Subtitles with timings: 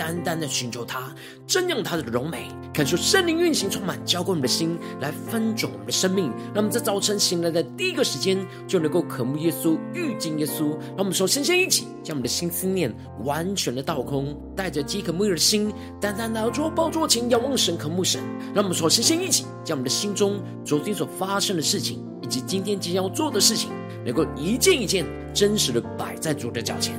[0.00, 1.14] 单单的寻求他，
[1.46, 6.32] 瞻仰他的荣美，感受圣灵运行充满，浇灌我们的心，来翻转我们的生命。
[6.54, 10.70] 让我们在早晨醒来的第一个时间，就能够渴慕耶稣，遇见耶稣。
[10.70, 12.90] 让我们首先先一起将我们的心思念
[13.24, 18.22] 完全的倒空，带着饥渴沐浴的心，单单来到宝座前，仰望神，渴慕神。
[18.54, 23.68] 让我们首先先一起将我们的心中昨天所发生的事情，以及今天即将要做的事情，
[24.02, 26.98] 能够一件一件真实的摆在主的脚前。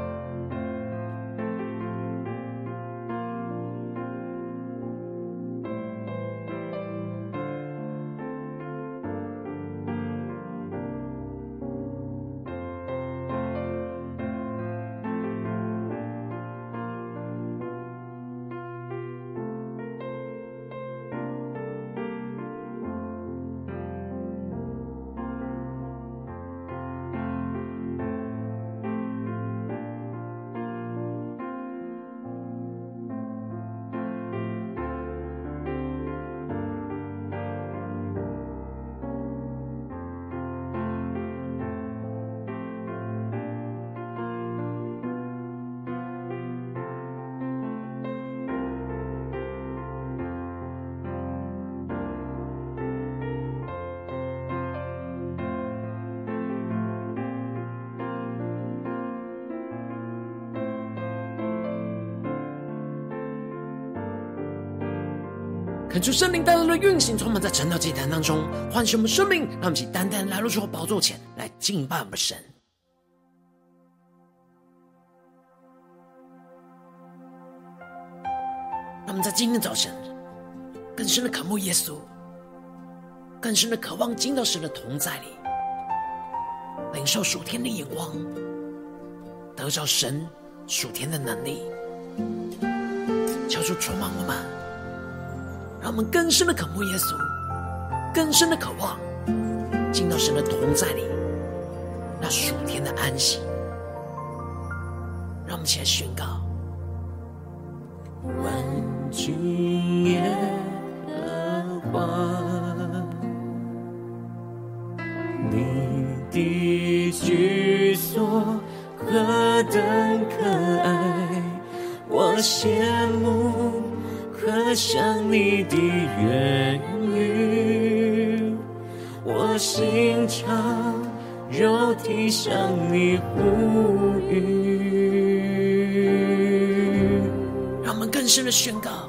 [65.91, 72.37] 恳求圣灵带来的运行，充满在晨祷祭坛当中，唤醒我们生命，让我们一起单单来到主宝座前来敬拜我们神。
[79.05, 79.93] 让我们在今天早晨
[80.95, 81.97] 更深的渴慕耶稣，
[83.41, 85.25] 更深的渴望进到神的同在里，
[86.93, 88.15] 领受属天的眼光，
[89.57, 90.25] 得着神
[90.67, 91.63] 属天的能力，
[93.49, 94.60] 求主充满我们。
[95.81, 97.15] 让我们更深的渴慕耶稣，
[98.13, 98.99] 更深的渴望
[99.91, 101.03] 进到神的同在里，
[102.21, 103.39] 那属天的安息。
[105.47, 106.23] 让我们起来宣告：
[108.43, 108.53] 万
[109.11, 109.50] 军
[132.31, 134.41] 向你呼吁。
[137.83, 139.00] 让我们更深的宣告：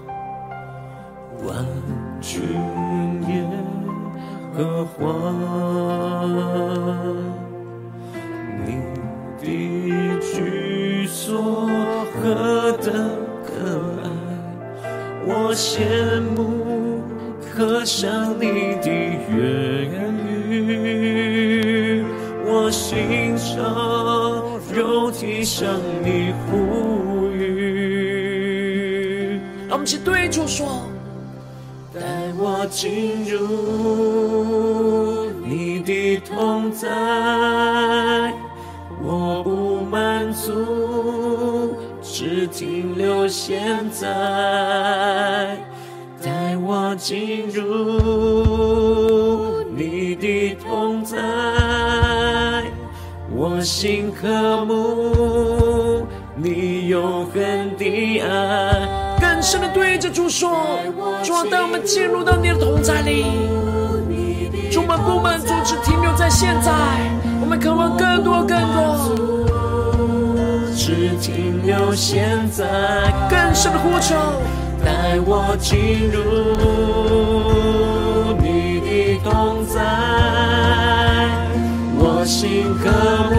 [36.25, 36.89] 同在，
[39.03, 41.77] 我不满足。
[42.05, 44.07] 只停留现在，
[46.23, 47.63] 带我进入
[49.75, 51.17] 你的同在，
[53.35, 56.05] 我心渴慕
[56.37, 59.17] 你永恒的爱。
[59.21, 60.51] 更深的对着主说，
[61.23, 63.25] 主啊，带我们进入到你的同在里，
[65.23, 66.73] 满足，只停留在现在，
[67.41, 69.17] 我们渴望更多更多。
[70.75, 72.65] 只停留现在，
[73.31, 74.17] 更深的呼求，
[74.85, 76.19] 带我进入
[78.43, 79.81] 你的同在，
[81.97, 82.91] 我心渴
[83.31, 83.37] 慕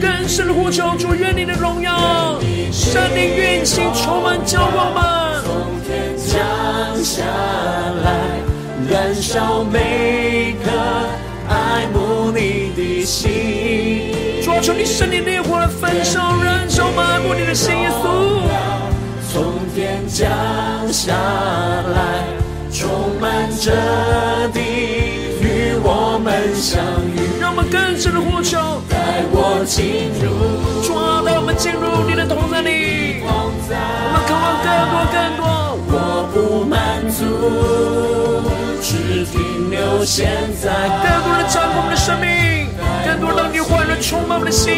[0.00, 2.38] 更深的呼求，主愿你的荣耀，
[2.72, 5.52] 圣灵运行，充满教会们，从
[5.86, 7.22] 天降下
[8.04, 8.40] 来，
[8.90, 10.70] 燃烧每颗
[11.48, 14.42] 爱慕你的心。
[14.42, 18.40] 主啊，求你圣灵烈火来焚烧，燃烧爱慕你的心，耶稣。
[19.32, 20.28] 从天降
[20.92, 22.24] 下来，
[22.72, 23.70] 充满着
[24.52, 24.60] 地，
[26.62, 26.78] 相
[27.10, 27.18] 遇。
[27.40, 28.56] 让我们更深的呼求，
[28.88, 30.30] 带我进入，
[30.86, 33.18] 主啊，带我们进入你的同在里。
[33.26, 33.26] 我
[34.14, 35.42] 们渴望更多更多，
[35.90, 35.94] 我
[36.32, 37.18] 不满足，
[38.80, 40.30] 只停留现
[40.62, 40.70] 在。
[41.02, 42.70] 更多的掌控我们的生命，
[43.04, 44.70] 更多让你欢乐充满我们的心。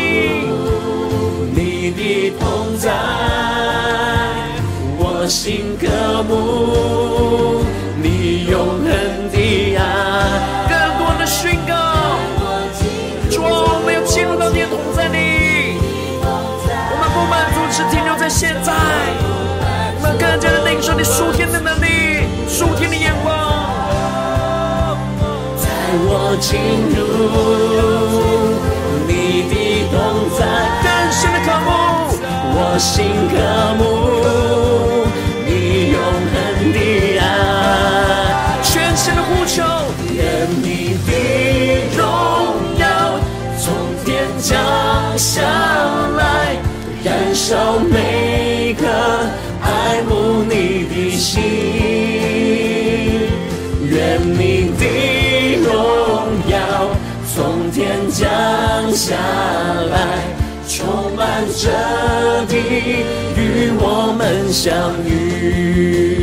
[1.54, 2.88] 你的同在。
[4.96, 5.84] 我心渴
[6.24, 7.62] 慕
[8.02, 8.88] 你永恒
[9.30, 9.80] 的爱，
[18.36, 23.32] 现在，我们更加的领受你属天的能力，属天的眼光，
[25.56, 25.68] 在
[26.02, 26.58] 我进
[26.90, 26.98] 入
[29.06, 29.54] 你的
[29.92, 30.42] 同在，
[30.82, 31.68] 更深的渴慕，
[32.56, 33.34] 我心渴
[33.78, 33.84] 慕。
[39.46, 39.62] 求
[40.10, 41.08] 愿你的
[41.96, 42.02] 荣
[42.80, 42.82] 耀
[43.60, 43.64] 从
[44.04, 44.58] 天降
[45.16, 45.42] 下，
[47.46, 48.86] 烧每颗
[49.60, 51.42] 爱慕你的心。
[53.86, 54.82] 愿你的
[55.62, 55.68] 荣
[56.48, 56.56] 耀
[57.34, 58.24] 从天降
[58.94, 59.14] 下
[59.90, 60.24] 来，
[60.66, 61.68] 充满这
[62.46, 62.56] 地，
[63.36, 66.13] 与我们相遇。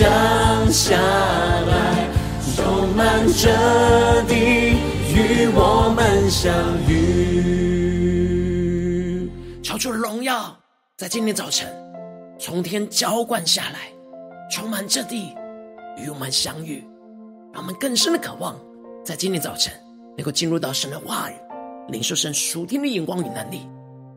[0.00, 2.08] 降下来，
[2.56, 3.50] 充满这
[4.22, 4.34] 地，
[5.14, 6.50] 与我们相
[6.88, 7.30] 遇。
[9.62, 10.56] 超出荣耀，
[10.96, 11.70] 在今天早晨
[12.38, 13.92] 从天浇灌下来，
[14.50, 15.34] 充满这地，
[15.98, 16.82] 与我们相遇。
[17.52, 18.58] 让我们更深的渴望，
[19.04, 19.70] 在今天早晨
[20.16, 21.34] 能够进入到神的话语，
[21.88, 23.68] 领受神属天的眼光与能力。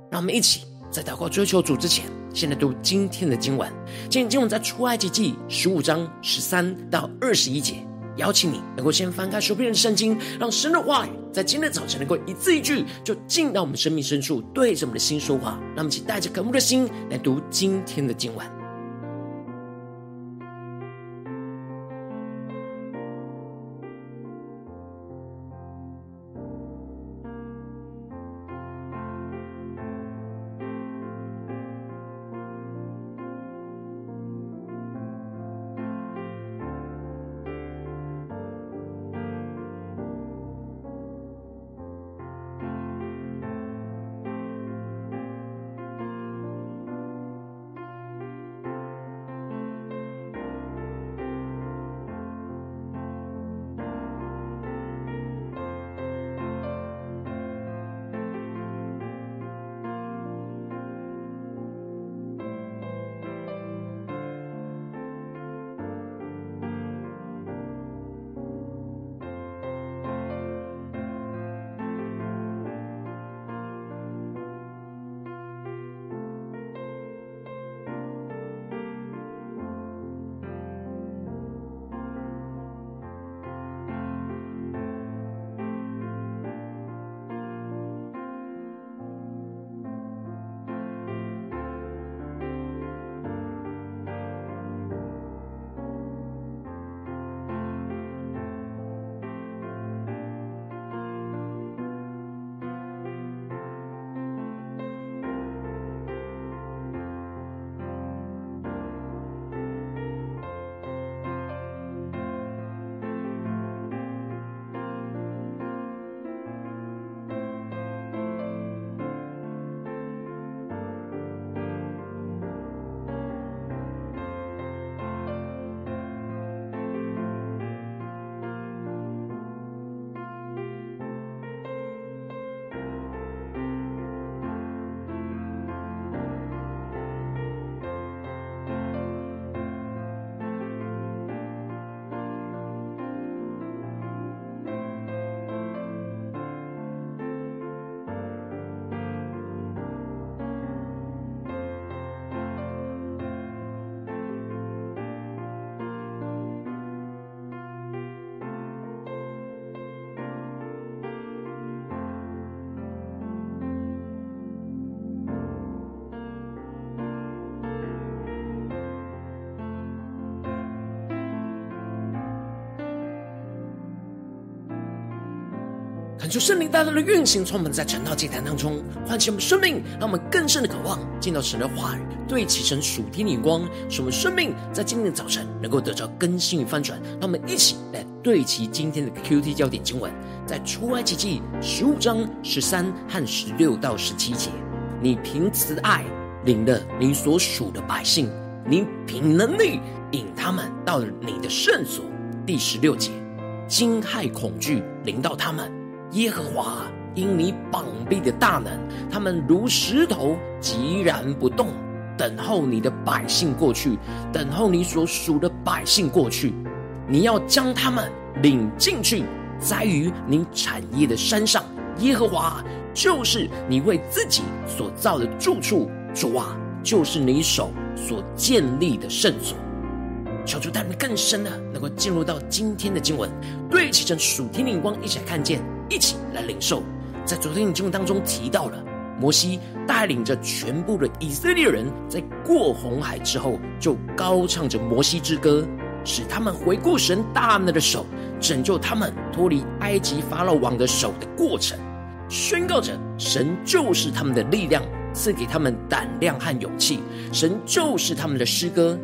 [0.09, 0.61] 让我们一起
[0.93, 2.05] 在祷告追求主之前，
[2.35, 3.67] 先来读今天的经文。
[4.11, 7.77] 今天经文在出埃及记十五章十三到二十一节。
[8.17, 15.59] 邀请你能够先翻开手边的圣经，让神的话语在今天早晨能够一字一句就进到我们生命深处，对着我们的心说话。
[15.75, 18.62] 让我们一起带着渴慕的心来读今天的经文。
[176.33, 186.99] 求圣灵大大的运行，充满在晨祷祭坛当中，唤起我们生命，让我们更深的渴望见到神的话语，对齐神属天的眼光，使我们生命在今天的早晨能够得到更新与翻转。
[187.21, 190.11] 让我们一起来对齐今天的 QT 焦点经文，
[190.43, 194.49] 在出埃及记十五章十三和十六到十七节。
[194.99, 196.03] 你凭慈爱
[196.45, 198.27] 领了你所属的百姓，
[198.67, 199.79] 你凭能力
[200.13, 202.03] 引他们到你的圣所。
[202.43, 203.11] 第十六节，
[203.67, 205.82] 惊骇恐惧临到他们。
[206.13, 208.71] 耶和华因你膀臂的大能，
[209.09, 211.69] 他们如石头，寂然不动，
[212.15, 213.97] 等候你的百姓过去，
[214.31, 216.53] 等候你所属的百姓过去。
[217.07, 218.11] 你要将他们
[218.43, 219.23] 领进去，
[219.59, 221.63] 栽于你产业的山上。
[221.99, 229.57] 耶和华就是你为自己所造的住处，主啊，就是你手所建立的圣所。
[230.45, 233.29] 求主带领更深的，能够进入到今天的经文，
[233.69, 235.61] 对齐成属天的光，一起来看见。
[235.89, 236.81] 一起来领受，
[237.23, 238.83] 在昨天的经文当中提到了
[239.19, 245.67] 摩西带领着全部的以色列人，在过红海之后，就高唱着摩西之歌，
[246.03, 248.05] 使他们回顾神大能的手，
[248.39, 251.77] 拯救他们脱离埃及法老王的手的过程，
[252.27, 254.81] 宣告着神就是他们的力量，
[255.13, 256.97] 赐给他们胆量和勇气；
[257.31, 258.97] 神就是他们的诗歌，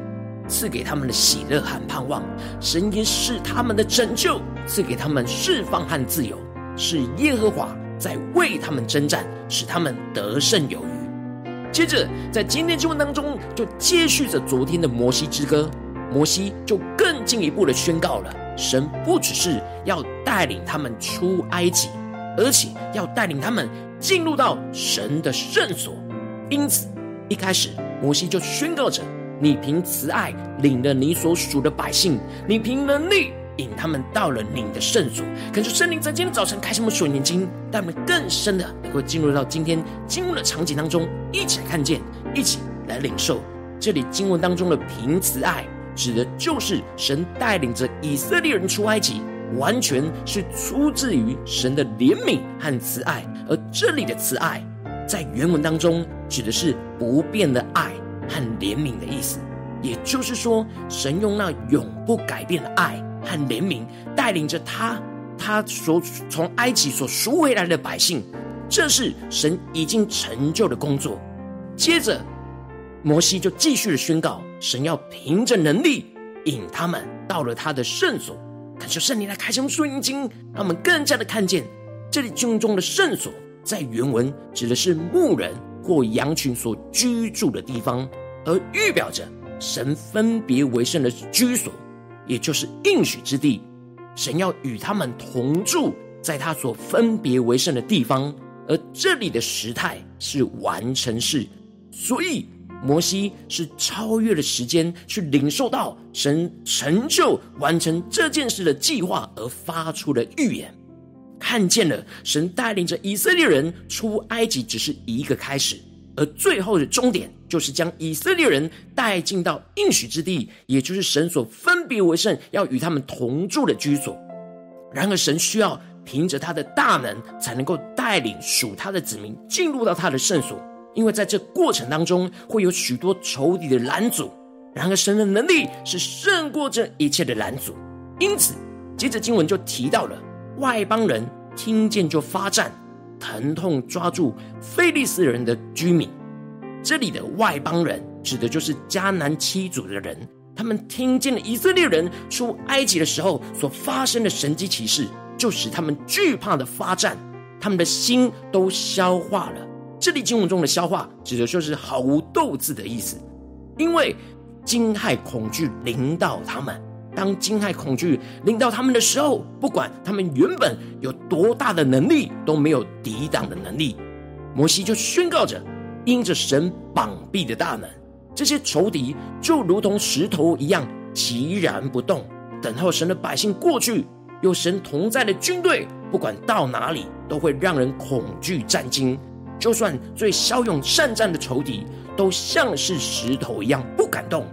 [0.50, 2.22] 赐给他们的喜乐和盼望；
[2.60, 6.38] 神也是他们的拯救，赐给他们释放和自由。
[6.75, 11.72] 是耶和华在为他们征战，使他们得胜有余。
[11.72, 15.70] 接着，在今天经文当中，就接续着昨天的摩西之歌，
[16.12, 21.89] 摩西就更进一步的宣告了：神不只是要带领他们出埃及，
[22.38, 25.94] 而且要带领他们进入到神的圣所。
[26.50, 26.88] 因此，
[27.27, 27.70] 一开始
[28.01, 29.03] 摩西就宣告着：
[29.39, 33.31] 你凭慈爱领了你所属的百姓，你凭能力。
[33.58, 42.00] 引他们到了你的圣所，恳求圣灵在今天早晨开启我们属灵眼睛，带我们更深的能够进入到今天经文的场景当中，一起来看见，
[42.34, 43.41] 一起来领受。
[43.77, 49.22] 这里经文当中的凭慈爱，指的就是神带领着以色列人出埃及，
[49.58, 53.25] 完全是出自于神的怜悯和慈爱。
[53.50, 54.65] 而这里的慈爱，
[55.05, 57.91] 在原文当中指的是不变的爱
[58.30, 59.40] 和怜悯的意思，
[59.82, 63.04] 也就是说，神用那永不改变的爱。
[63.22, 64.98] 和怜悯带领着他，
[65.38, 68.24] 他所从埃及所赎回来的百姓，
[68.70, 71.20] 这是神已经成就的工作。
[71.76, 72.22] 接着，
[73.04, 76.06] 摩西就继续的宣告，神要凭着能力
[76.46, 78.38] 引他们到了他的圣所。
[78.80, 80.22] 恳求圣灵来开启我们属灵眼睛，
[80.54, 81.66] 让我们更加的看见
[82.10, 83.34] 这里经中的圣所，
[83.66, 88.08] 在原文指的是牧人或羊群所居住的地方，
[88.46, 89.27] 而预表着
[89.60, 91.72] 神分别为圣的居所。
[92.27, 93.60] 也就是应许之地，
[94.15, 98.31] 神要与他们同住在他所分别为圣的地方，
[98.67, 101.48] 而这里的时态是完成式，
[101.91, 102.46] 所以
[102.84, 110.72] 摩西是超越了时间去领受到神成就完成这件事的计划而发出的预言，
[111.39, 115.77] 看见了神带领着以色列人出埃及只是一个开始。
[116.20, 124.18] 而最后的终点，就是将以色列人带进到应许之地，也就是神所分别为圣，要与他们同住的居所。
[124.94, 130.62] 然而，神需要凭着他的大能，才能够带领属他的子民进入到他的圣所，
[130.94, 134.30] 因为在这过程当中，会有许多仇敌的拦阻。
[134.76, 137.74] 然而，神的能力是胜过这一切的拦阻。
[138.20, 138.56] 因此，
[138.98, 140.22] 接着经文就提到了
[140.58, 142.70] 外邦人听见就发战。
[143.20, 146.10] 疼痛抓住非利士人的居民，
[146.82, 150.18] 这里的外邦人指的就是迦南七族的人。
[150.56, 155.08] 他们听见了以色列人出埃及的时候所发生的神迹奇事，
[155.38, 157.18] 就使他们惧怕的发战，
[157.62, 159.68] 他们的心都消化了。
[160.00, 163.18] 这里经文中的消化，指的就是毫无斗志的意思，
[163.78, 164.16] 因为
[164.66, 166.82] 惊骇恐惧临到他们。
[167.20, 173.98] 当惊骇恐惧临到他们的时候，不管他们原本有多大的能力，都没有抵挡的能力。
[174.56, 175.62] 摩西就宣告着：
[176.06, 177.90] 因着神膀臂的大能，
[178.34, 182.26] 这些仇敌就如同石头一样寂然不动，
[182.62, 184.06] 等候神的百姓过去。
[184.42, 189.20] 有神同在的军队，不管到哪里，都会让人恐惧战惊。
[189.60, 191.84] 就算最骁勇善战的仇敌，
[192.16, 194.48] 都像是石头一样不敢动。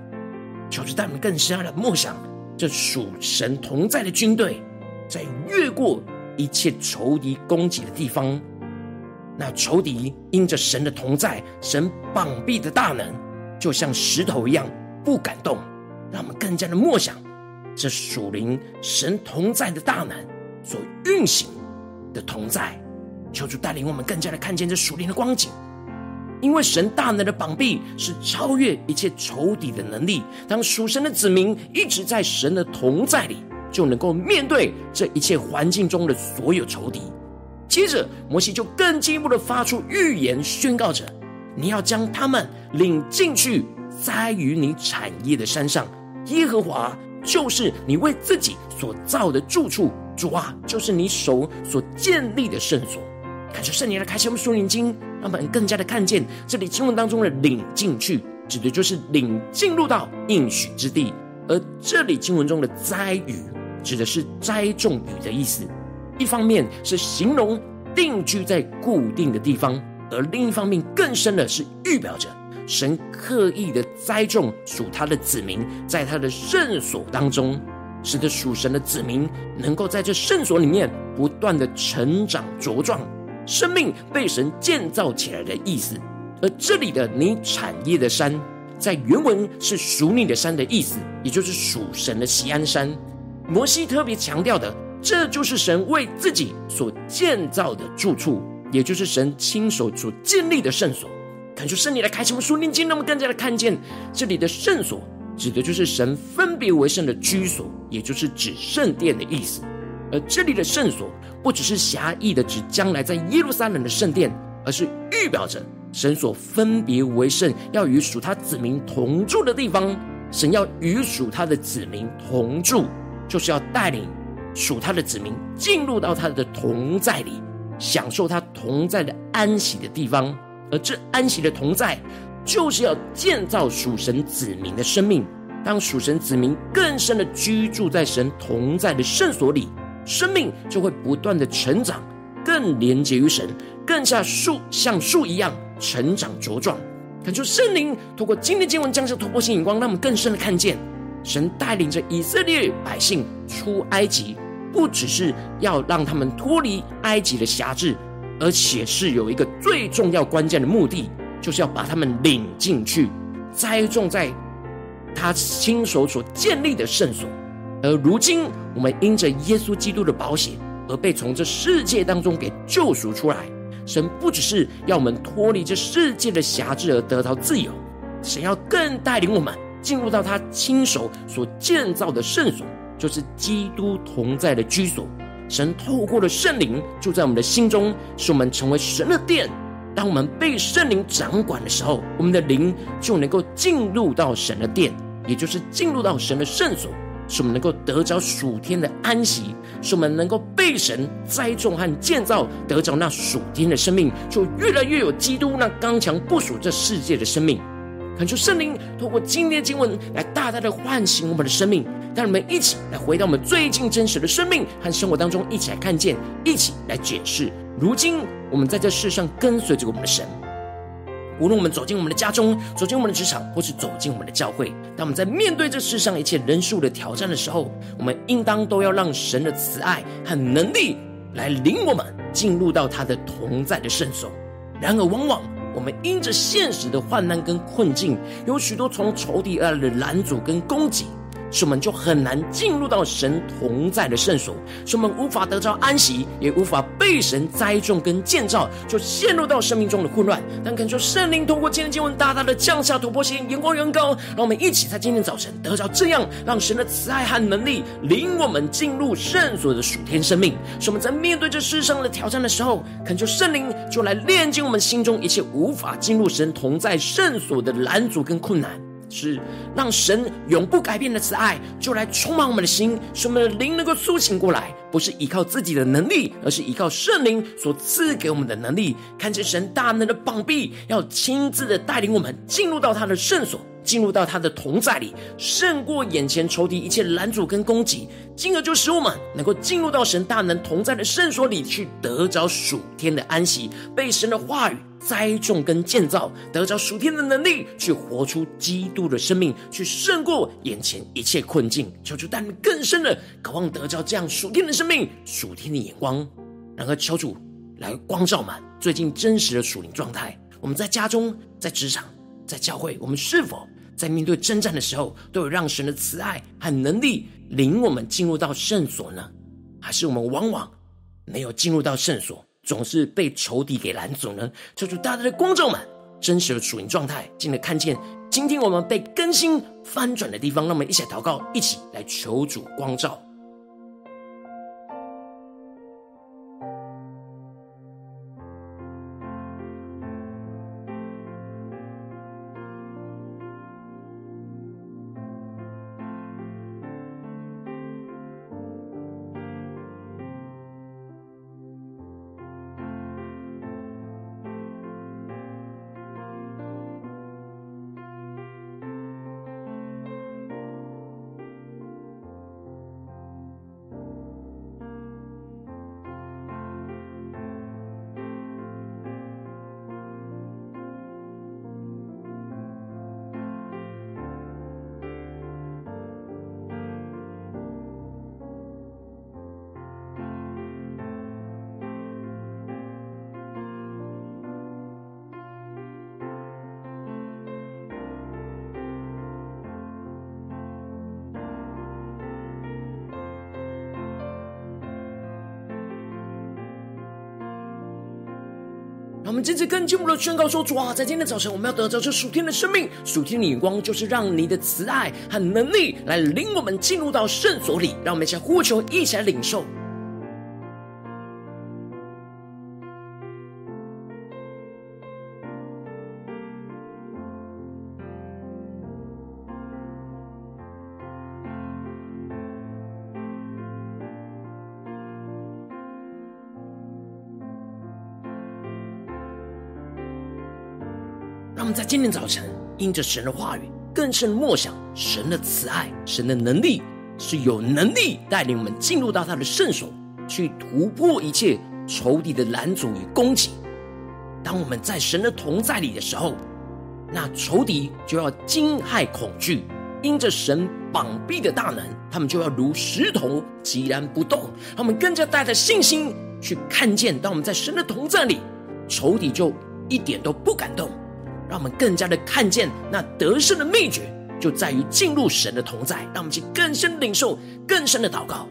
[0.69, 2.17] 求主带我们更深的默想。
[2.57, 4.63] 这属神同在的军队，
[5.07, 6.03] 在越过
[6.37, 8.41] 一切仇敌攻击的地方，
[9.37, 13.15] 那仇敌因着神的同在，神膀臂的大能，
[13.59, 14.67] 就像石头一样
[15.05, 15.59] 不敢动。
[16.11, 17.17] 让我们更加的默想，
[17.75, 20.17] 这属灵神同在的大能
[20.63, 21.49] 所运行
[22.15, 22.81] 的同在。
[23.33, 25.51] 求主带领我们更加的看见这属灵的光景，
[26.41, 30.23] 因为神大能的膀臂是超越一切仇敌的能力。
[30.47, 33.39] 当属神的子民一直在神的同在里，
[33.73, 37.03] 就能够面对这一切环境中的所有仇敌。
[37.69, 41.05] 接着，摩西就更进一步的发出预言，宣告着：
[41.55, 43.65] 你要将他们领进去，
[44.01, 45.87] 栽于你产业的山上。
[46.27, 53.03] 耶和华就是你为自己所造的住处，主啊，就是你手所建立的圣所。
[53.53, 61.13] 感谢圣灵来开启我们属灵经，让我们更加的看见这里经文当中的领进去，指的就是领进入到应许之地；
[61.49, 63.43] 而这里经文中的栽雨，
[63.83, 65.67] 指的是栽种语的意思。
[66.19, 67.61] 一方面是形容
[67.95, 69.81] 定居在固定的地方，
[70.11, 72.29] 而另一方面更深的是预表着
[72.67, 77.61] 神刻意的栽种属他的子民，在他的圣所当中，
[78.03, 83.01] 使得属神的子民能够在这圣所里面不断的成长茁壮。
[83.47, 85.97] 生命被神建造起来的意思，
[86.43, 88.39] 而这里的你产业的山，
[88.79, 92.91] 在原文是属你的山的意思，也就是属神的锡安山。
[93.49, 101.09] 摩西特别强调的，这就是神为自己所建造的住处，也就是神亲手所建立的圣所。
[101.55, 103.79] 看出圣灵来开启我们属灵经，那么更加的看见
[104.13, 105.01] 这里的圣所，
[105.37, 109.63] 指的就是神分别为圣的居所，也就是指圣殿的意思。
[110.13, 111.11] 而这里的圣所，
[111.47, 119.97] 不只是狭义的指将来在耶路撒冷的圣殿，而是预表着神所分别为圣，要与属他子民同住的地方。
[120.33, 122.87] 神要与属他的子民同住，
[123.29, 124.09] 就是要带领
[124.57, 127.41] 属他的子民进入到他的同在里，
[127.79, 130.37] 享受他同在的安息的地方。
[130.73, 131.97] 而这安息的同在，
[132.45, 135.25] 就是要建造属神子民的生命，
[135.65, 139.69] 当属神子民更深的居住在神同在的圣所里。
[140.07, 142.01] 生命就会不断的成长，
[142.45, 143.51] 更连接于神，
[143.85, 146.79] 更像树，像树一样成长茁壮。
[147.25, 150.79] 恳求圣灵透过今天经文降下突破性眼光，让我们更深的看见，
[151.25, 154.37] 神带领着以色列百姓出埃及，
[154.73, 157.97] 不只是要让他们脱离埃及的辖制，
[158.39, 163.09] 而且是有一个最重要关键的目的，就是要把他们领进去，
[163.51, 164.33] 栽种在
[165.17, 167.29] 他亲手所建立的圣所。
[167.87, 173.37] 而如今，我们因着耶稣基督的宝血，而被从这世界当中给救赎出来。
[173.87, 177.71] 神不只是要我们脱离这世界的辖制而得到自由，
[178.25, 182.67] 神要更带领我们进入到他亲手所建造的圣所，
[182.99, 185.07] 就是基督同在的居所。
[185.49, 189.49] 神透过了圣灵住在我们的心中，使我们成为神的殿。
[189.95, 194.93] 当我们被圣灵掌管的时候，我们的灵就能够进入到神的殿，
[195.29, 196.91] 也就是进入到神的圣所。
[197.29, 207.61] 使我们能够得着属天的安息，使我们能够被神栽种和建造，得着那属天的生命，就越来越有基督那刚强不属这世界的生命。
[208.17, 211.85] 恳求圣灵透过今天的经文来大大的唤醒我们的生命，
[212.15, 217.53] 让我们一起来回到我们最近真实的生命和生活当中，一起来看见，一起来解释。
[217.79, 220.25] 如今我们在这世上跟随着我们的神。
[221.39, 230.97] 无论我们走进我们的家中，走进我们的职场，或是走进我们的教会，当我们在面对这世上一切人数的挑战的时候，我们应当都要让神的慈爱和能力
[231.35, 234.31] 来领我们进入到他的同在的圣所。
[234.81, 235.43] 然而，往往
[235.75, 241.07] 我们因着现实的患难跟困境，有许多从仇敌而来的拦阻跟攻击。
[241.57, 250.43] 使我们就很难进入到神同在的圣所，使我们无法得着安息，也无法被神栽种跟建造，就陷入到生命中的混乱。
[250.63, 260.55] 但恳求圣灵通过今天经文，大大的降下突破性眼光，远高，让我们一起在今天早晨得着这样，让神的慈爱和能力领我们进入圣所的属天生命。
[260.79, 268.86] 使我们在面对这世上的挑战的时候，恳求圣灵就来炼净我们心中一切无法进入神同在圣所的拦阻跟困难。
[269.09, 269.41] 是
[269.75, 278.97] 让神永不改变的慈爱，就来充满我们的心，使我们的灵能够苏醒过来，不是依靠自己的能力，而是依靠圣灵所赐给我们的能力。
[279.19, 294.77] 看见神大能的膀臂，要亲自的带领我们进入到他的圣所，进入到他的同在里，胜过眼前仇敌一切拦阻跟攻击，进而就使我们能够进入到神大能同在的圣所里去，得着属天的安息，被神的话语。
[294.99, 301.93] 栽种跟建造，得着属天的能力，去活出基督的生命，去胜过眼前一切困境。
[302.03, 306.27] 求主带领更深的渴望得着这样属天的生命、属天的眼光，
[306.77, 307.37] 然后求主
[307.79, 310.37] 来光照满最近真实的属灵状态。
[310.61, 312.07] 我们在家中、在职场、
[312.45, 313.65] 在教会，我们是否
[313.97, 319.29] 在面对征战的时候，都有让神的慈爱和能力领我们进入到圣所呢？
[319.81, 320.71] 还是我们往往
[321.25, 324.51] 没有进入到圣所，总是被仇敌给拦阻呢？
[324.77, 325.81] 求主大大的光照们
[326.21, 327.97] 真实的属灵状态，进而看见
[328.31, 330.67] 今天我们被更新翻转的地方。
[330.67, 333.26] 让我们一起来祷告，一起来求主光照。
[399.27, 407.97] 我们接着跟进一步的宣告说：主啊，在今天早晨，我们要得着这属天的生命、属天的眼光，就是让你的慈爱和能力来领我们进入到圣所里。
[408.05, 409.65] 让我们一起呼求，一起来领受。
[431.87, 432.43] 今天早晨，
[432.79, 433.61] 因着神的话语，
[433.95, 436.83] 更深默想神的慈爱、神的能力，
[437.17, 439.89] 是有能力带领我们进入到他的圣所，
[440.27, 443.51] 去突破一切仇敌的拦阻与攻击。
[444.43, 446.35] 当我们在神的同在里的时候，
[447.13, 449.63] 那仇敌就要惊骇恐惧，
[450.03, 454.51] 因着神膀臂的大能，他们就要如石头寂然不动。
[454.77, 458.41] 他们更加带着信心去看见，当我们在神的同在里，
[458.89, 459.53] 仇敌就
[459.89, 460.91] 一点都不敢动。
[461.57, 464.03] 让我们更加的看见那得胜的秘诀，
[464.39, 466.03] 就在于进入神的同在。
[466.13, 468.47] 让我们去更深领受、更深的祷告。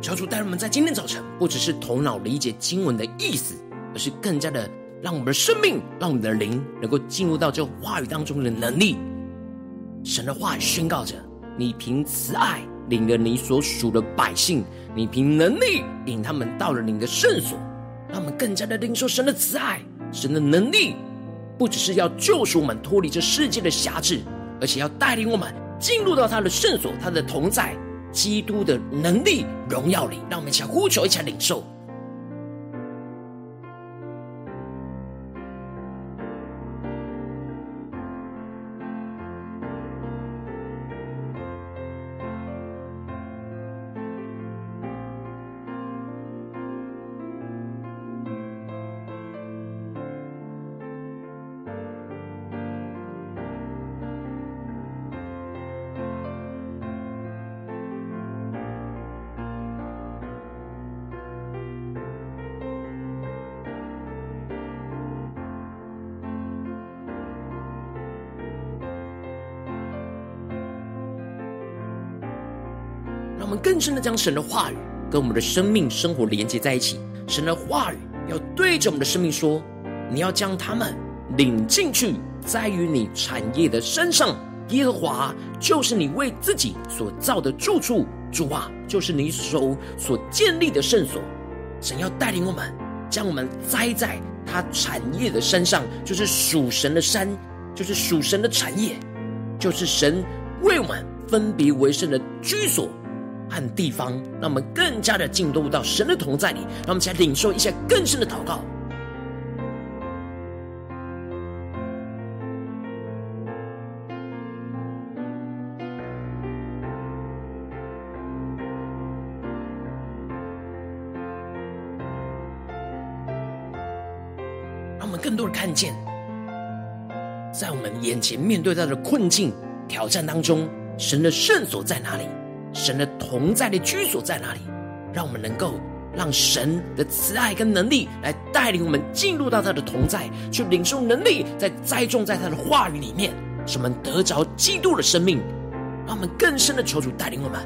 [0.00, 3.54] 求主带领我们在今天早晨，不只是头脑理解经文的意思，
[3.92, 4.68] 而是更加的
[5.02, 8.96] 让我们的生命、让我们的灵能够进入到这话语当中的能力。
[10.02, 11.14] 神的话语宣告着：
[11.58, 17.58] 你凭慈爱领了你所属的百姓，你凭能力领他们到了你的圣所。
[18.08, 20.96] 让我们更加的领受神的慈爱、神的能力，
[21.58, 24.20] 不只是要救赎我们脱离这世界的辖制，
[24.62, 27.76] 而且要带领我们进入到他的圣所，他的同在。
[28.12, 31.64] 基督的能力、荣耀里，让我们一起呼求，一起领受。
[73.50, 74.76] 我们更深的将神的话语
[75.10, 77.00] 跟我们的生命生活连接在一起。
[77.26, 77.96] 神的话语
[78.28, 79.60] 要对着我们的生命说
[80.08, 80.94] ：“你要将他们
[81.36, 82.14] 领进去，
[82.46, 84.38] 在于你产业的山上。
[84.68, 91.20] 耶和华就是你为自己所造的住处，主啊，就是你手所建立的圣所。
[91.80, 92.72] 神要带领我们，
[93.10, 97.28] 将我们栽在他产业的山上，就是属神的山，
[97.74, 98.94] 就是属神的产业，
[99.58, 100.24] 就是神
[100.62, 102.88] 为我们分别为圣的居所。”
[103.50, 108.60] 和地方，让我们更加的进入到神的同在里，让我们来领受一下更深的祷告。
[124.98, 125.92] 让我们更多的看见，
[127.52, 129.52] 在我们眼前面对到的困境、
[129.88, 132.24] 挑战当中，神的圣所在哪里？
[132.72, 134.60] 神的同在的居所在哪里？
[135.12, 135.74] 让我们能够
[136.14, 143.32] 让神的慈爱跟能力来带领我们进入到他的同在，去领受能力，在栽种在他的话语里面，
[143.66, 145.40] 使我们得着基督的生命。
[146.06, 147.60] 让我们更深的求主带领我们。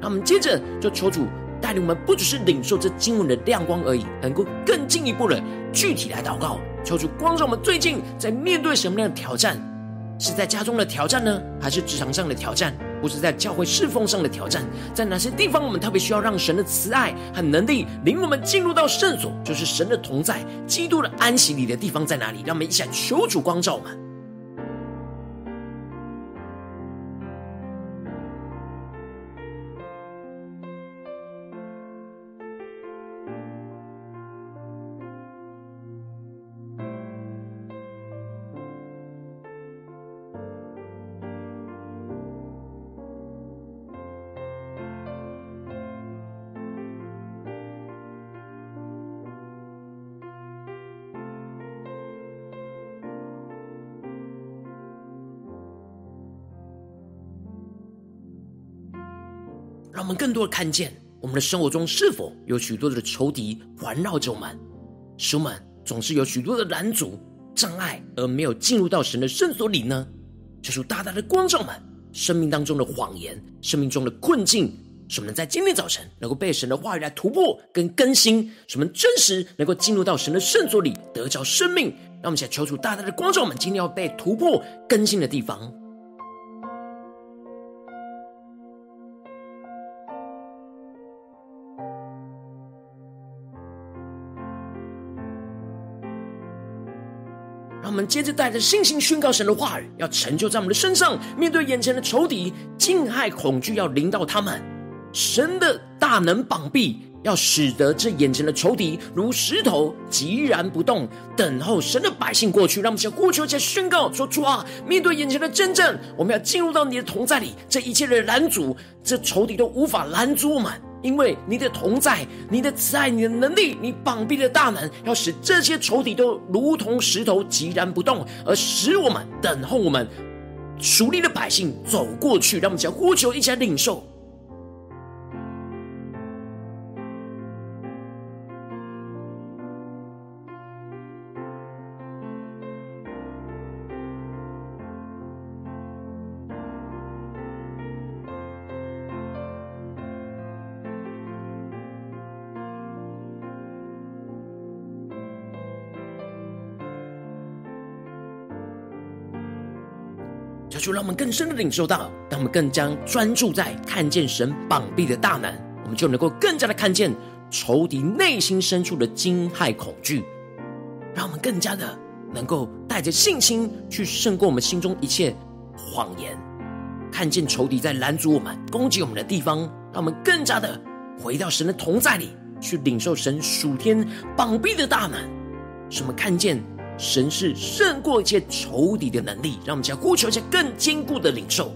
[0.00, 1.26] 让我们接着就求主
[1.60, 5.42] 带领我们，不只是领受这经文的亮光而已，能够更进一步的
[5.72, 9.58] 具体来祷告，求主光照我们最近在面对什么样的挑战。
[10.20, 12.74] 是在家中的挑战呢，还是职场上的挑战？
[13.02, 14.62] 或是在教会侍奉上的挑战？
[14.92, 22.42] 在哪些地方我们特别需要让神的慈爱和能力领我们进入到圣所，就是神的同在、基督的安息里的地方在哪里？
[22.44, 24.09] 让我们一起来求主光照我们。
[60.30, 64.56] 更多的看见，我们的生活中是否有许多的仇敌环绕着我们，
[65.18, 67.18] 使我们总是有许多的拦阻、
[67.52, 70.06] 障碍，而没有进入到神的圣所里呢？
[70.62, 71.74] 求主大大的光照我们
[72.12, 74.72] 生命当中的谎言、生命中的困境，
[75.08, 81.86] 使我们在今天早晨能够被神的话语来突破跟更新，使我们真实能够进入到神的圣所里得着生命。
[82.22, 85.74] 让我们想求主大大的光照我们今天要被突破更新的地方。
[97.90, 101.18] 让我们接着带着信心宣告神的话语，要成就在我们的身上。
[101.36, 104.62] 面对眼前的仇敌，惊骇恐惧要临到他们。
[105.12, 112.80] 神的大能膀臂要使得这眼前的仇敌如石头，寂然不动，等候神的百姓过去。
[112.80, 117.56] 让我们先呼求，先宣告说：主啊，面对眼前的真正，我们要进入到你的同在里。
[117.68, 120.72] 这一切的拦阻，这仇敌都无法拦阻我们。
[121.02, 130.06] 因为你的同在、你的慈爱、你的能力、你绑臂的大门，要使这些仇敌都如同石头寂然不动，而使我们等候我们
[130.78, 132.58] 属灵的百姓走过去。
[132.58, 134.04] 让我们将呼求一起来领受。
[160.92, 165.52] 让我们更深的领受到，当我们更加专注在看见神膀臂的大能，
[165.84, 167.14] 我们就能够更加的看见
[167.50, 170.24] 仇敌内心深处的惊骇恐惧，
[171.14, 171.98] 让我们更加的
[172.32, 175.34] 能够带着信心去胜过我们心中一切
[175.76, 176.38] 谎言，
[177.10, 179.58] 看见仇敌在拦阻我们、攻击我们的地方，
[179.92, 180.80] 让我们更加的
[181.20, 185.18] 回到神的同在里，去领受神属天膀臂的大能，
[185.90, 186.62] 使我们看见。
[187.00, 191.72] 神是胜过一切仇敌的能力，让我们将呼求一些更坚固的领受。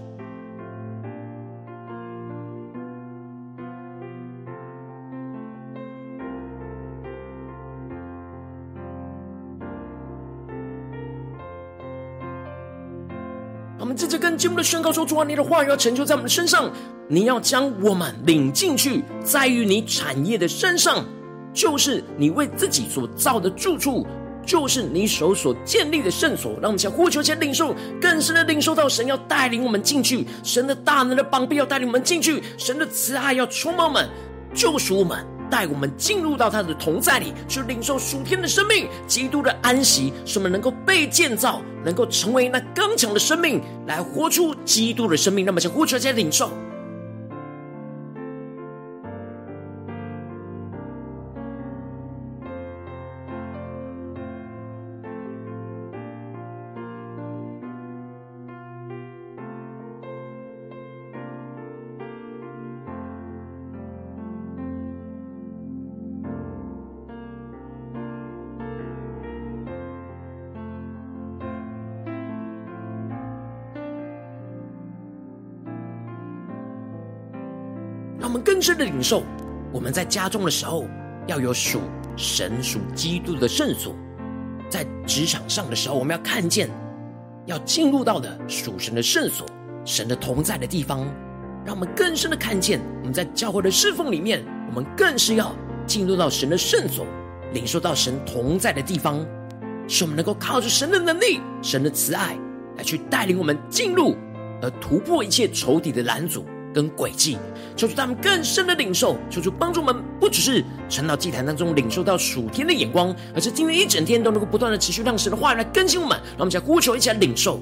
[13.79, 16.71] 我们接着更进一步的宣告说：“主啊，你的话语要成就在我们的身上，
[17.07, 21.03] 你要将我们领进去，在于你产业的身上，
[21.51, 24.05] 就是你为自己所造的住处。”
[24.45, 34.09] 就是你手所建立的圣所，让我们想呼求、且领受，更深的领受到神要带领我们进去，神的大能的膀臂要带领我们进去，神的慈爱要充满我们，
[34.53, 45.45] 救赎我们，带我们进入到他的同在里，去领受属天的生命，基督的安息，使我们能够被建造，能够成为那刚强的生命，来活出基督的生命。
[45.45, 46.49] 让我们想呼求、且领受。
[78.35, 79.23] 们更深的领受，
[79.71, 80.85] 我们在家中的时候
[81.25, 81.79] 要有属
[82.17, 83.93] 神属基督的圣所；
[84.69, 86.69] 在职场上的时候，我们要看见
[87.45, 89.47] 要进入到的属神的圣所、
[89.85, 91.07] 神的同在的地方，
[91.65, 95.55] 让我们更深的看见，我们在教会的侍奉里面，我们更是要
[95.87, 97.07] 进入到神的圣所，
[97.53, 99.25] 领受到神同在的地方，
[99.87, 102.37] 使我们能够靠着神的能力、神的慈爱，
[102.75, 104.13] 来去带领我们进入，
[104.61, 106.45] 而突破一切仇敌的拦阻。
[106.75, 107.37] 跟轨迹，
[107.77, 117.61] 求主他们更深的领受，求主帮助我们，不只是传到祭坛当中领受到属天的眼光，而是今天一整天都能够不断的持续让神的话语来更新我们，让我们将呼求一起来领受。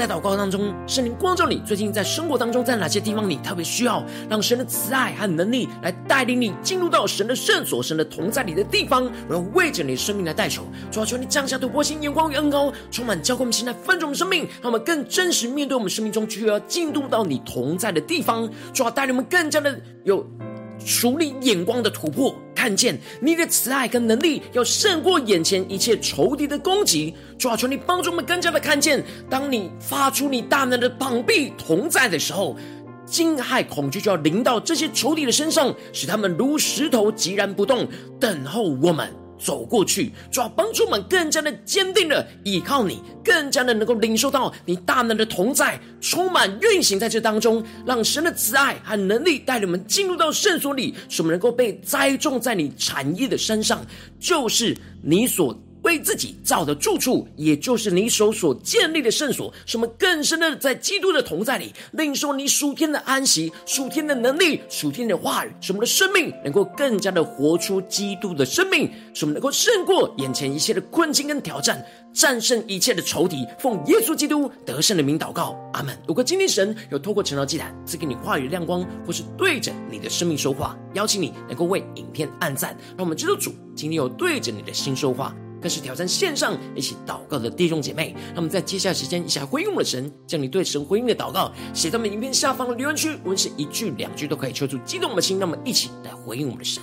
[0.00, 20.26] 在祷告当中，圣灵光照你，最近在生活当中，在哪些地方你特别需要让神的慈爱和能力来带领你进入到神的圣所、神的同在里的地方，我要为着你的生命来代求，主要求你降下突破性眼光与恩膏，充满交给我们现在分盛的生命，让我们更真实面对我们生命中需要进入到你同在的地方，主要带领我们更加的有。
[20.84, 27.14] 属灵眼光的突破，看见你的慈爱跟能力要胜过眼前一切仇敌的攻击。
[27.38, 32.56] 主啊，求你帮助我们更加的看见，当你发出你大能的膀臂同在的时候，
[33.06, 37.86] 惊骇恐惧就要临到这些仇敌的身上，使他们如石头寂然不动，
[38.18, 39.19] 等候我们。
[39.40, 53.84] 走过去，主要帮助我们更加的坚定的依靠你，更加的能够领受到你大能的同在，充满运行在这当中，让神的慈爱和能力带领我们进入到圣所里，使我们能够被栽种在你产业的身上，
[54.20, 55.58] 就是你所。
[55.82, 73.46] 为自己造的住处，也就是你手所建立的圣所，使我们更深的在基督的同在里，领受你属天的安息、属天的能力、属天的话语，使我们的生命能够更加的活出基督的生命，使我们能够胜过眼前一切的困境跟挑战，战胜一切的仇敌。
[73.58, 75.96] 奉耶稣基督得胜的名祷告，阿门。
[76.06, 85.34] 如果今天神有透过晨祷祭坛赐给你话语亮光，或是对着你的生命说话，邀请你能够为影片按赞，让我们知道主今天有对着你的心说话。
[85.60, 96.82] 更是挑战线上一起祷告的弟兄姐妹，那么在接下来时间一起来回应我们的神，将你对神回应的祷告写在我们影片下方的留言区，无论是一句两句都可以，求助激动的心，那么一起来回应我们的神。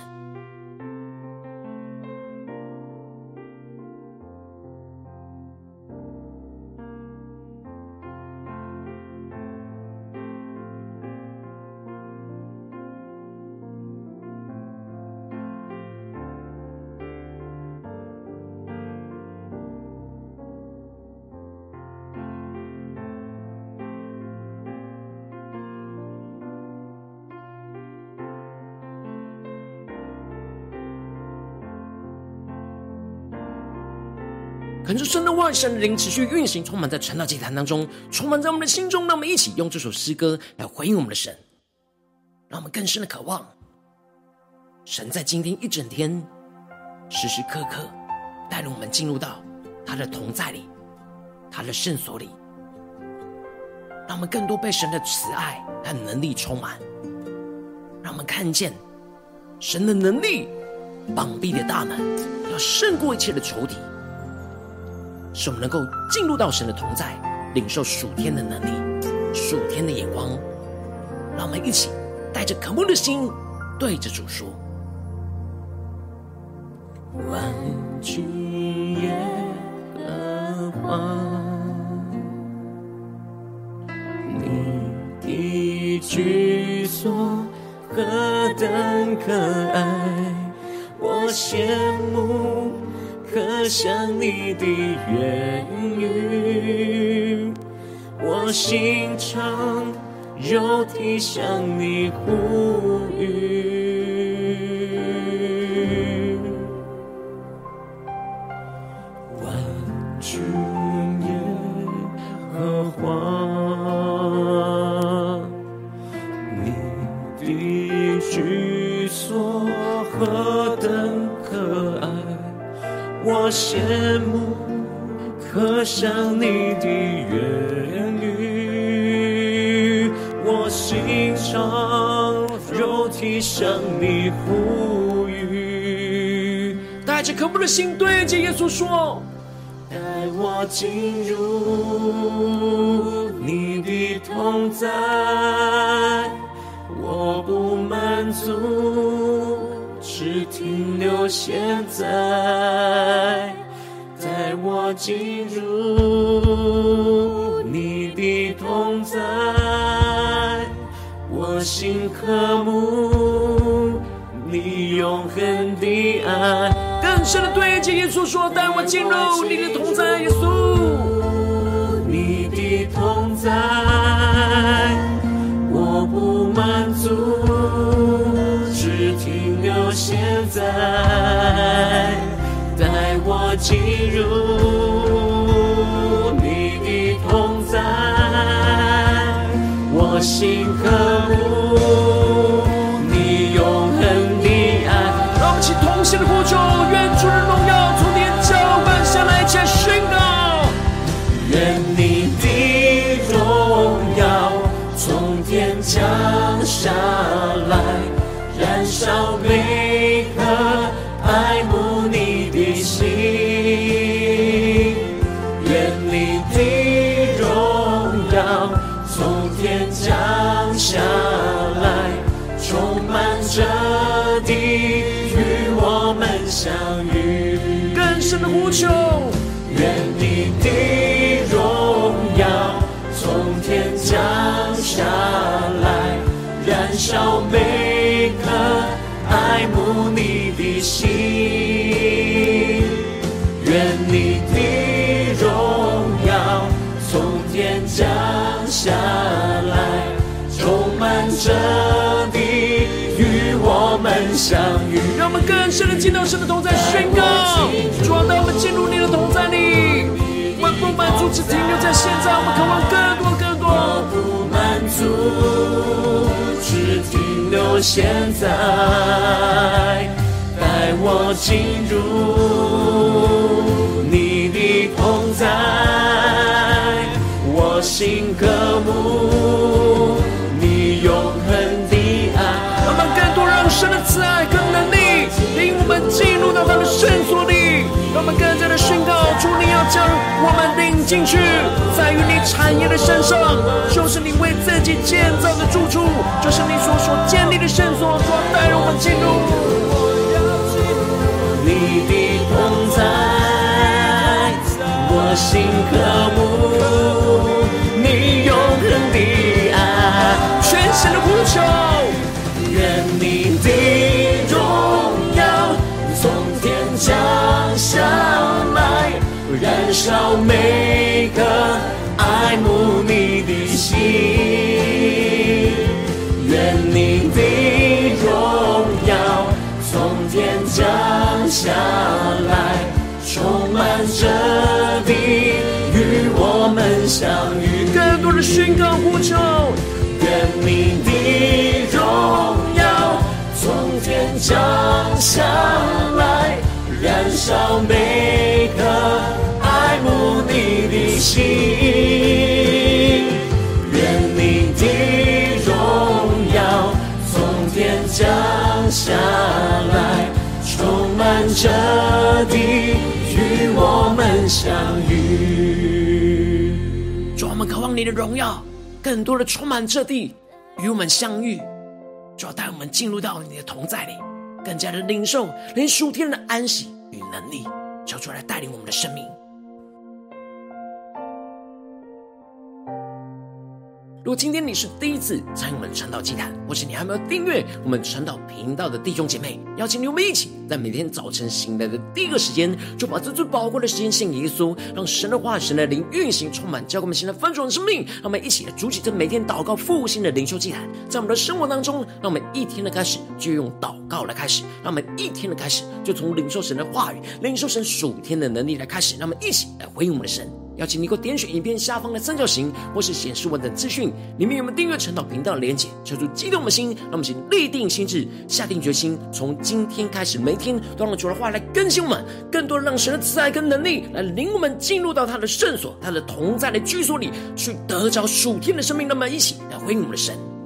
[35.48, 39.06] 求神、灵持续运行，充满在传道祭坛当中，充满在我们的心中。
[39.06, 41.34] 让我们一起用这首诗歌来回应我们的神，
[42.48, 43.46] 让我们更深的渴望
[44.84, 46.22] 神在今天一整天
[47.08, 47.88] 时时刻刻
[48.50, 49.42] 带领我们进入到
[49.86, 50.68] 他的同在里，
[51.50, 52.28] 他的圣所里，
[54.06, 56.78] 让我们更多被神的慈爱和能力充满，
[58.02, 58.70] 让我们看见
[59.60, 60.46] 神的能力、
[61.16, 61.98] 膀臂的大门，
[62.52, 63.76] 要胜过一切的仇敌。
[65.32, 67.14] 使我们能够进入到神的同在，
[67.54, 69.04] 领受属天的能力。
[69.34, 70.30] 属天的眼光。
[71.36, 71.90] 让我们一起
[72.32, 73.30] 带着渴慕的心，
[73.78, 74.48] 对着主说：
[77.30, 77.40] 万
[78.00, 79.14] 军耶
[79.94, 80.98] 和华，
[84.26, 87.46] 你的居所
[87.88, 88.02] 何
[88.58, 89.32] 等可
[89.72, 90.34] 爱，
[90.98, 91.68] 我羡
[92.12, 92.72] 慕，
[93.32, 95.66] 渴想你的言
[95.98, 97.52] 语，
[98.22, 99.92] 我心肠。
[100.40, 103.77] 肉体向你呼吁，
[126.48, 130.10] 你的言语。
[130.44, 133.68] 我心肠，肉体向
[134.00, 136.74] 你呼吁，
[137.04, 139.22] 带着渴慕的心对着耶稣说：
[139.90, 139.96] 带
[140.38, 144.88] 我进入你的同在，
[147.02, 149.58] 我不满足，
[150.00, 153.52] 只停留现在。
[154.20, 155.37] 带我进
[162.28, 163.98] 和睦
[164.50, 166.70] 你永恒的爱，
[167.00, 169.08] 更深的对着耶稣说：带我进入
[169.48, 170.44] 你的同在，耶稣，
[172.06, 173.50] 你的同在，
[175.72, 177.08] 我不满足，
[178.74, 180.18] 只停留现
[180.50, 180.60] 在，
[182.78, 183.78] 带我进
[184.12, 184.20] 入
[186.42, 187.80] 你的同在，
[189.94, 190.77] 我心。
[254.38, 254.56] 相
[254.88, 255.00] 遇。
[255.18, 257.20] 让我们更深的进到神的同在，宣告。
[258.04, 260.06] 主啊，当我们进入你的同在里，
[260.60, 263.66] 我们不满足，只停留在现在，我们渴望更多更多。
[263.68, 264.56] 我不满
[264.94, 265.02] 足，
[266.62, 268.46] 只停留现在，
[270.58, 271.98] 带我进入
[274.08, 275.42] 你的同在，
[277.52, 278.46] 我心渴
[278.86, 279.97] 慕
[283.78, 287.86] 神的慈爱跟能力，领我们进入到他的圣所里。
[288.12, 290.02] 让我们更加的宣告，主你要将
[290.42, 291.38] 我们领进去，
[291.94, 293.38] 在于你产业的身上，
[293.88, 296.10] 就是你为自己建造的住处，
[296.42, 299.46] 就是你所所建立的圣所，主带我们进入。
[301.62, 302.98] 你的同在，
[305.06, 305.94] 我心渴
[306.34, 307.54] 慕，
[307.94, 309.16] 你永恒的
[309.70, 310.34] 爱，
[310.66, 311.62] 全新的呼求，
[316.98, 317.14] 降。
[317.78, 318.00] 下
[318.74, 319.12] 来，
[319.62, 321.44] 燃烧每颗
[322.16, 323.96] 爱慕你的心。
[326.48, 327.38] 愿你的
[328.20, 328.26] 荣
[329.06, 329.14] 耀
[329.88, 330.84] 从天降
[331.48, 331.70] 下
[332.48, 332.52] 来，
[333.24, 334.26] 充满着
[335.06, 335.12] 地，
[335.94, 337.22] 与我们相
[337.62, 337.64] 遇。
[337.94, 339.36] 更多的宣告呼求，
[340.20, 340.26] 愿
[340.66, 340.66] 你
[341.04, 341.08] 的
[341.96, 342.02] 荣
[342.74, 342.82] 耀
[343.54, 344.50] 从天降
[345.20, 345.44] 下
[346.16, 346.17] 来。
[347.00, 348.82] 燃烧每颗
[349.62, 351.44] 爱慕你的心，
[353.92, 354.84] 愿你的
[355.64, 355.72] 荣
[356.52, 356.92] 耀
[357.30, 358.26] 从天降
[358.90, 360.28] 下来，
[360.64, 361.68] 充满着
[362.46, 362.56] 地，
[363.30, 364.72] 与我们相
[365.08, 366.74] 遇。
[367.36, 368.60] 主，我们渴望你的荣耀
[369.00, 370.34] 更多的充满这地，
[370.82, 371.60] 与我们相遇，
[372.36, 374.14] 就要带我们进入到你的同在里，
[374.68, 377.64] 更加的领受连属天的安息与能力，
[378.04, 379.24] 求出来带领我们的生命。
[384.28, 398.04] 如果今天你是第一次参与我们传道祭坛，或是你还没有订阅我们传道频道的弟兄姐妹，邀请你我们一起在每天早晨醒来的第一个时间，就把这最宝贵的时间献给耶稣，让神的话、神的灵运行充满，教给我们现在翻转的生命。
[398.16, 410.46] 让我们一起来筑起这每天祷告复兴的灵修祭坛，在我们的生活当中，让我们一天的开始就用祷告来开始，让我们一天的开始就从领受神的话语、领受神属天的能力来开始，让我们一起来回应我们的神。
[410.78, 415.88] 邀请你给我点选影片下方的三角形，或是显示文的资讯，里面有我们订阅晨祷频道的连接？
[416.04, 429.08] 求主激动的心，让我们先立定心智，下定决心，从今天开始，每天都让主的话来更新我们，更多让神的慈爱跟能力来领我们进入到他的圣所，他的同在的居所里，去得着属天的生命。
[429.08, 430.57] 那么，一起来回应我们的神。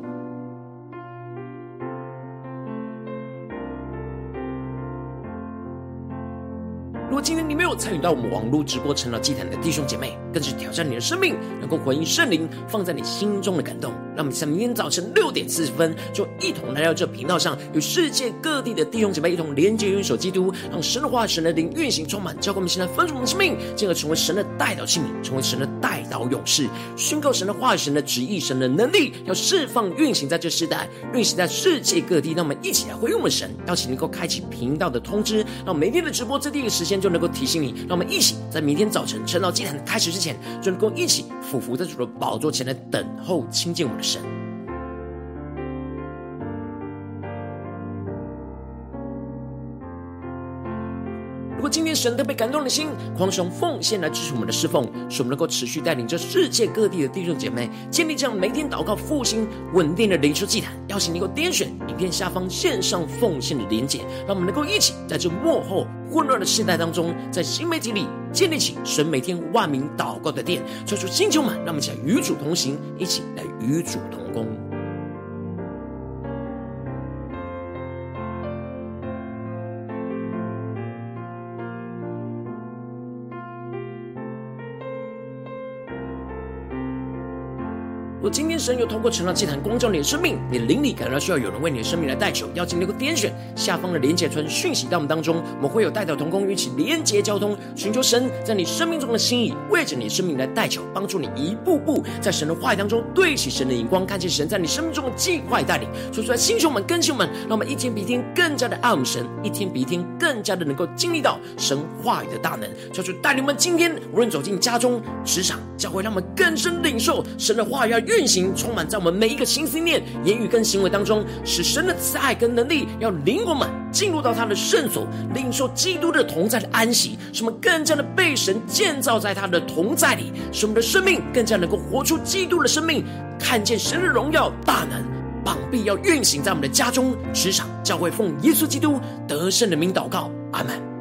[7.74, 13.92] 参与到我们网络直播成了祭坛的弟兄姐妹，更是挑战你的生命，能够回应圣灵放在你心中的感动。
[14.14, 32.32] 让我们在明天早晨六点四十分，就一同来到这频道上，与世界各地的弟兄姐妹一同连接、元首基督，让神的话、神的灵运行充满，教给我们现在分属我们的生命，进而成为神的代祷器皿，成为神的代祷勇士，宣告神的话、神的旨意、神的能力，要释放、运行在这世代，运行在世界各地。
[32.32, 36.92] 让我们一起来回应我们神，邀请能够开启频道的通知，让每天的直播在第一个时间。
[37.02, 44.20] 就能够提醒让我们一起在明天早晨晨祷祭坛开始之前，就能够一起俯伏在主的宝座前来等候亲近我们的神。
[52.02, 60.72] 神特别感动的心，狂雄奉献来支持我们的侍奉，使我们能够持续带领着世界各地的弟兄姐妹建立这样每天祷告复兴稳定的灵修祭坛。
[60.88, 70.60] 邀请你能够点选影片下方线上奉献的连结，让我们能够一起在这幕后混乱的世代当中，在新媒体里建立起神每天万名祷告的殿。
[70.84, 74.71] 求主星球们，让我们一起与主同行，一起来与主同工。
[88.22, 105.88] 我今天神有通过晨祷祭坛光照你的生命，你的灵里感到需要有人为你的生命来代求，邀请你能够点选下方的连结村讯息到我们当中，我们会有代祷同工与其连结交通，寻求神在你生命中的心意，为着你生命来代求，帮助你一步步在神的话语当中对齐神的眼光，看见神在你生命中的计划带领。
[106.12, 112.70] 说出来，弟兄们、更新们，让我们一天比一天更加的爱我们神，一天比一天更加的能够经历到神话语的大能。
[112.92, 118.11] 求主带领我们今天无论走进家中、职场、教会，让我们更深领受神的话语要。
[118.18, 133.04] 运行充满在我们每一个心思念、言语跟行为当中，使神的慈爱跟能力要领我们进入到他的圣所，领受基督的同在的安息，使我们更加的被神建造在他的同在里，使我们的生命更加能够活出基督的生命，
[133.38, 135.02] 看见神的荣耀大能，
[135.42, 140.91] 膀臂要运行在我们的家中、职场、教会，奉耶稣基督得胜的名祷告，阿门。